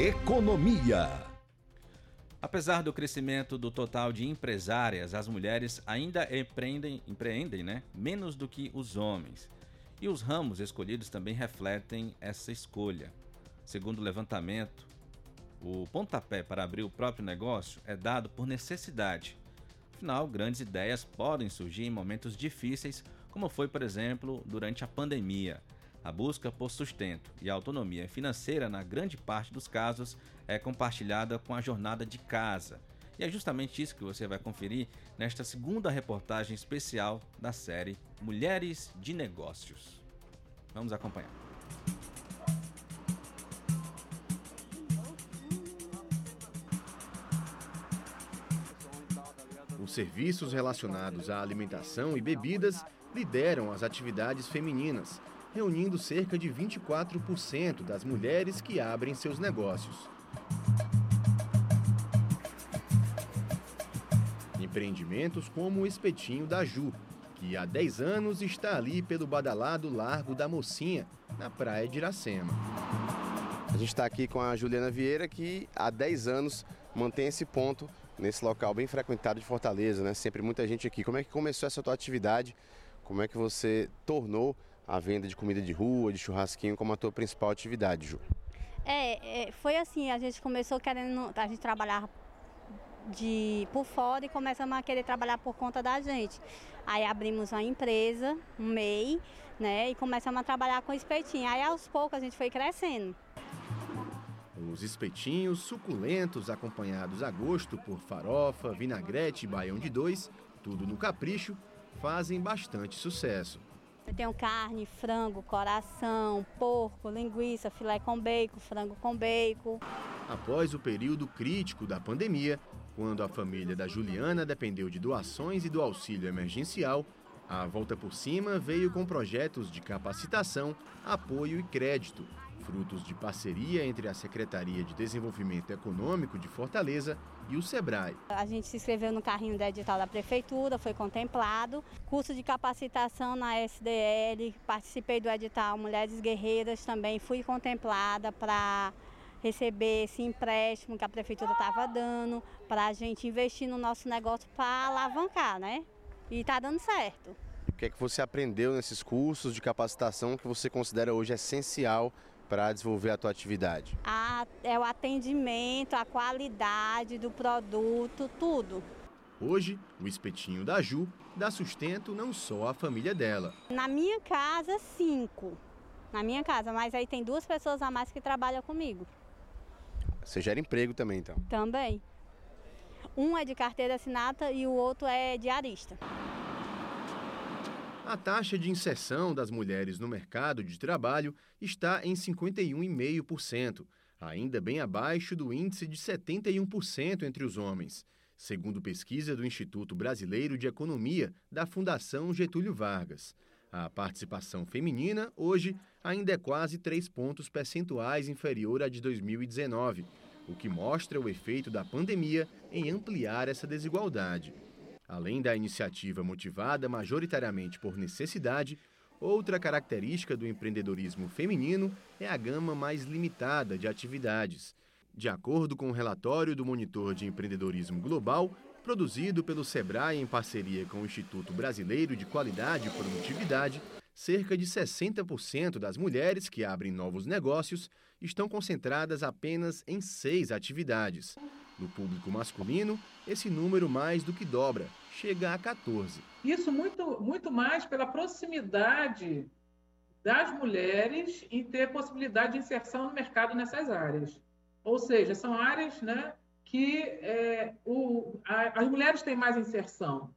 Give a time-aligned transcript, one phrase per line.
[0.00, 1.26] Economia.
[2.40, 8.46] Apesar do crescimento do total de empresárias, as mulheres ainda empreendem, empreendem né, menos do
[8.46, 9.50] que os homens.
[10.00, 13.12] E os ramos escolhidos também refletem essa escolha.
[13.64, 14.86] Segundo o levantamento,
[15.60, 19.36] o pontapé para abrir o próprio negócio é dado por necessidade.
[19.96, 23.02] Afinal, grandes ideias podem surgir em momentos difíceis,
[23.32, 25.60] como foi, por exemplo, durante a pandemia.
[26.04, 30.16] A busca por sustento e autonomia financeira, na grande parte dos casos,
[30.46, 32.80] é compartilhada com a jornada de casa.
[33.18, 34.86] E é justamente isso que você vai conferir
[35.18, 40.00] nesta segunda reportagem especial da série Mulheres de Negócios.
[40.72, 41.30] Vamos acompanhar.
[49.82, 55.20] Os serviços relacionados à alimentação e bebidas lideram as atividades femininas
[55.54, 60.08] reunindo cerca de 24% das mulheres que abrem seus negócios.
[64.60, 66.92] Empreendimentos como o Espetinho da Ju,
[67.36, 71.06] que há 10 anos está ali pelo badalado Largo da Mocinha,
[71.38, 72.52] na praia de Iracema.
[73.68, 77.88] A gente está aqui com a Juliana Vieira, que há 10 anos mantém esse ponto
[78.18, 80.14] nesse local bem frequentado de Fortaleza, né?
[80.14, 81.04] Sempre muita gente aqui.
[81.04, 82.56] Como é que começou essa tua atividade?
[83.04, 84.56] Como é que você tornou
[84.88, 88.18] a venda de comida de rua, de churrasquinho como a tua principal atividade, Ju?
[88.86, 92.08] É, é, foi assim, a gente começou querendo, a gente trabalhar
[93.08, 96.40] de por fora e começamos a querer trabalhar por conta da gente.
[96.86, 99.20] Aí abrimos uma empresa, um MEI,
[99.60, 101.46] né, e começamos a trabalhar com espetinho.
[101.46, 103.14] Aí aos poucos a gente foi crescendo.
[104.72, 110.30] Os espetinhos suculentos, acompanhados a gosto por farofa, vinagrete e baião de dois,
[110.62, 111.56] tudo no capricho,
[112.00, 113.60] fazem bastante sucesso.
[114.08, 119.78] Eu tenho carne, frango, coração, porco, linguiça, filé com bacon, frango com bacon.
[120.26, 122.58] Após o período crítico da pandemia,
[122.96, 127.04] quando a família da Juliana dependeu de doações e do auxílio emergencial,
[127.48, 132.24] a Volta por Cima veio com projetos de capacitação, apoio e crédito
[132.68, 137.16] frutos de parceria entre a Secretaria de Desenvolvimento Econômico de Fortaleza
[137.48, 138.14] e o SEBRAE.
[138.28, 141.82] A gente se inscreveu no carrinho da edital da Prefeitura, foi contemplado.
[142.04, 148.92] Curso de capacitação na SDL, participei do edital Mulheres Guerreiras também, fui contemplada para
[149.42, 154.48] receber esse empréstimo que a Prefeitura estava dando, para a gente investir no nosso negócio
[154.54, 155.84] para alavancar, né?
[156.30, 157.34] E está dando certo.
[157.68, 162.12] O que é que você aprendeu nesses cursos de capacitação que você considera hoje essencial
[162.48, 163.96] para desenvolver a tua atividade?
[164.04, 168.82] A, é o atendimento, a qualidade do produto, tudo.
[169.40, 171.06] Hoje, o espetinho da Ju
[171.36, 173.54] dá sustento não só à família dela.
[173.70, 175.56] Na minha casa, cinco.
[176.12, 179.06] Na minha casa, mas aí tem duas pessoas a mais que trabalham comigo.
[180.24, 181.36] Você gera emprego também, então?
[181.48, 182.02] Também.
[183.16, 185.98] Um é de carteira assinada e o outro é diarista.
[188.08, 193.86] A taxa de inserção das mulheres no mercado de trabalho está em 51,5%,
[194.18, 200.56] ainda bem abaixo do índice de 71% entre os homens, segundo pesquisa do Instituto Brasileiro
[200.56, 203.36] de Economia da Fundação Getúlio Vargas.
[203.70, 210.06] A participação feminina, hoje, ainda é quase 3 pontos percentuais inferior à de 2019,
[210.48, 214.54] o que mostra o efeito da pandemia em ampliar essa desigualdade.
[215.08, 218.78] Além da iniciativa motivada majoritariamente por necessidade,
[219.18, 224.74] outra característica do empreendedorismo feminino é a gama mais limitada de atividades.
[225.14, 228.54] De acordo com o um relatório do Monitor de Empreendedorismo Global,
[228.84, 233.82] produzido pelo Sebrae em parceria com o Instituto Brasileiro de Qualidade e Produtividade,
[234.14, 237.88] cerca de 60% das mulheres que abrem novos negócios
[238.20, 241.36] estão concentradas apenas em seis atividades.
[241.78, 246.20] No público masculino, esse número mais do que dobra, chega a 14.
[246.44, 249.46] Isso muito, muito mais pela proximidade
[250.22, 254.40] das mulheres em ter possibilidade de inserção no mercado nessas áreas.
[254.82, 256.32] Ou seja, são áreas né,
[256.64, 260.30] que é, o, a, as mulheres têm mais inserção.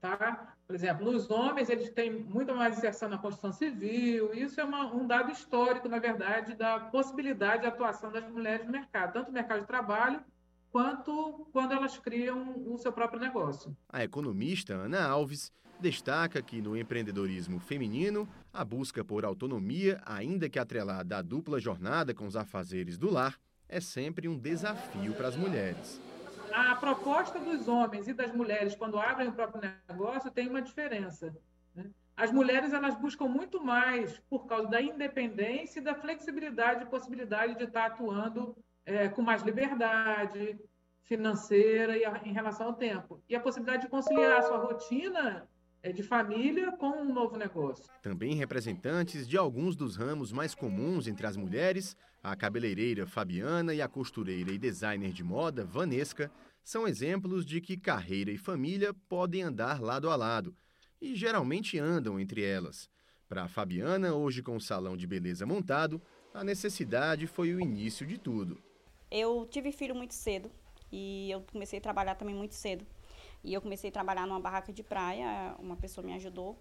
[0.00, 0.54] Tá?
[0.66, 4.32] Por exemplo, os homens eles têm muito mais inserção na construção civil.
[4.34, 8.72] Isso é uma, um dado histórico, na verdade, da possibilidade de atuação das mulheres no
[8.72, 10.22] mercado, tanto no mercado de trabalho
[10.76, 13.74] quanto quando elas criam o seu próprio negócio.
[13.88, 15.50] A economista Ana Alves
[15.80, 22.12] destaca que no empreendedorismo feminino, a busca por autonomia, ainda que atrelada à dupla jornada
[22.12, 25.98] com os afazeres do lar, é sempre um desafio para as mulheres.
[26.52, 31.34] A proposta dos homens e das mulheres quando abrem o próprio negócio tem uma diferença.
[31.74, 31.86] Né?
[32.14, 37.56] As mulheres elas buscam muito mais por causa da independência e da flexibilidade e possibilidade
[37.56, 38.54] de estar atuando
[38.86, 40.58] é, com mais liberdade
[41.02, 43.22] financeira e a, em relação ao tempo.
[43.28, 45.48] E a possibilidade de conciliar a sua rotina
[45.82, 47.84] é, de família com um novo negócio.
[48.02, 53.82] Também representantes de alguns dos ramos mais comuns entre as mulheres, a cabeleireira Fabiana e
[53.82, 56.30] a costureira e designer de moda Vanesca,
[56.64, 60.56] são exemplos de que carreira e família podem andar lado a lado,
[61.00, 62.90] e geralmente andam entre elas.
[63.28, 66.02] Para a Fabiana, hoje com o salão de beleza montado,
[66.34, 68.60] a necessidade foi o início de tudo.
[69.10, 70.50] Eu tive filho muito cedo
[70.90, 72.86] e eu comecei a trabalhar também muito cedo.
[73.44, 76.58] E eu comecei a trabalhar numa barraca de praia, uma pessoa me ajudou.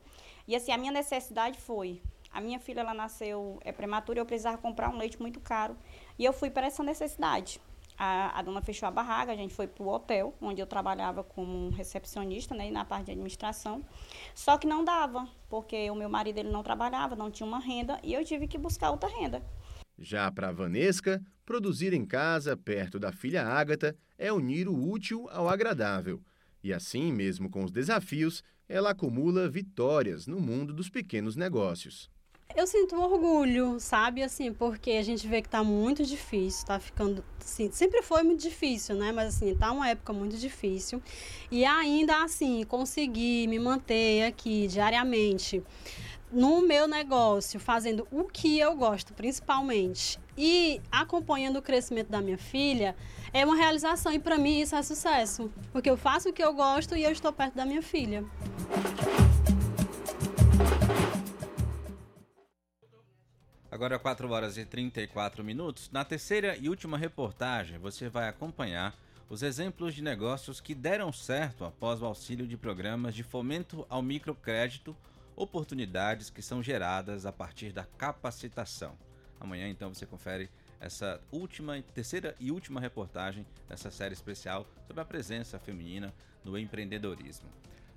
[0.47, 2.01] E assim, a minha necessidade foi,
[2.31, 5.75] a minha filha ela nasceu é prematura, eu precisava comprar um leite muito caro,
[6.19, 7.59] e eu fui para essa necessidade.
[7.97, 11.23] A, a, dona fechou a barraca, a gente foi para o hotel, onde eu trabalhava
[11.23, 13.85] como recepcionista, né, na parte de administração.
[14.35, 17.97] Só que não dava, porque o meu marido ele não trabalhava, não tinha uma renda,
[18.03, 19.41] e eu tive que buscar outra renda.
[19.97, 25.47] Já para Vanesca, produzir em casa, perto da filha Ágata, é unir o útil ao
[25.47, 26.21] agradável.
[26.63, 32.09] E assim, mesmo com os desafios, ela acumula vitórias no mundo dos pequenos negócios.
[32.55, 37.23] Eu sinto orgulho, sabe, assim, porque a gente vê que está muito difícil, está ficando,
[37.37, 41.01] assim, sempre foi muito difícil, né, mas assim, tá uma época muito difícil.
[41.51, 45.61] E ainda assim, conseguir me manter aqui diariamente
[46.35, 52.37] no meu negócio, fazendo o que eu gosto, principalmente, e acompanhando o crescimento da minha
[52.37, 52.93] filha,
[53.31, 56.53] é uma realização e para mim isso é sucesso, porque eu faço o que eu
[56.53, 58.25] gosto e eu estou perto da minha filha.
[63.71, 65.89] Agora 4 horas e 34 minutos.
[65.89, 68.93] Na terceira e última reportagem, você vai acompanhar
[69.29, 74.01] os exemplos de negócios que deram certo após o auxílio de programas de fomento ao
[74.01, 74.95] microcrédito,
[75.35, 78.97] oportunidades que são geradas a partir da capacitação.
[79.39, 80.49] Amanhã então você confere
[80.79, 87.49] essa última, terceira e última reportagem dessa série especial sobre a presença feminina no empreendedorismo.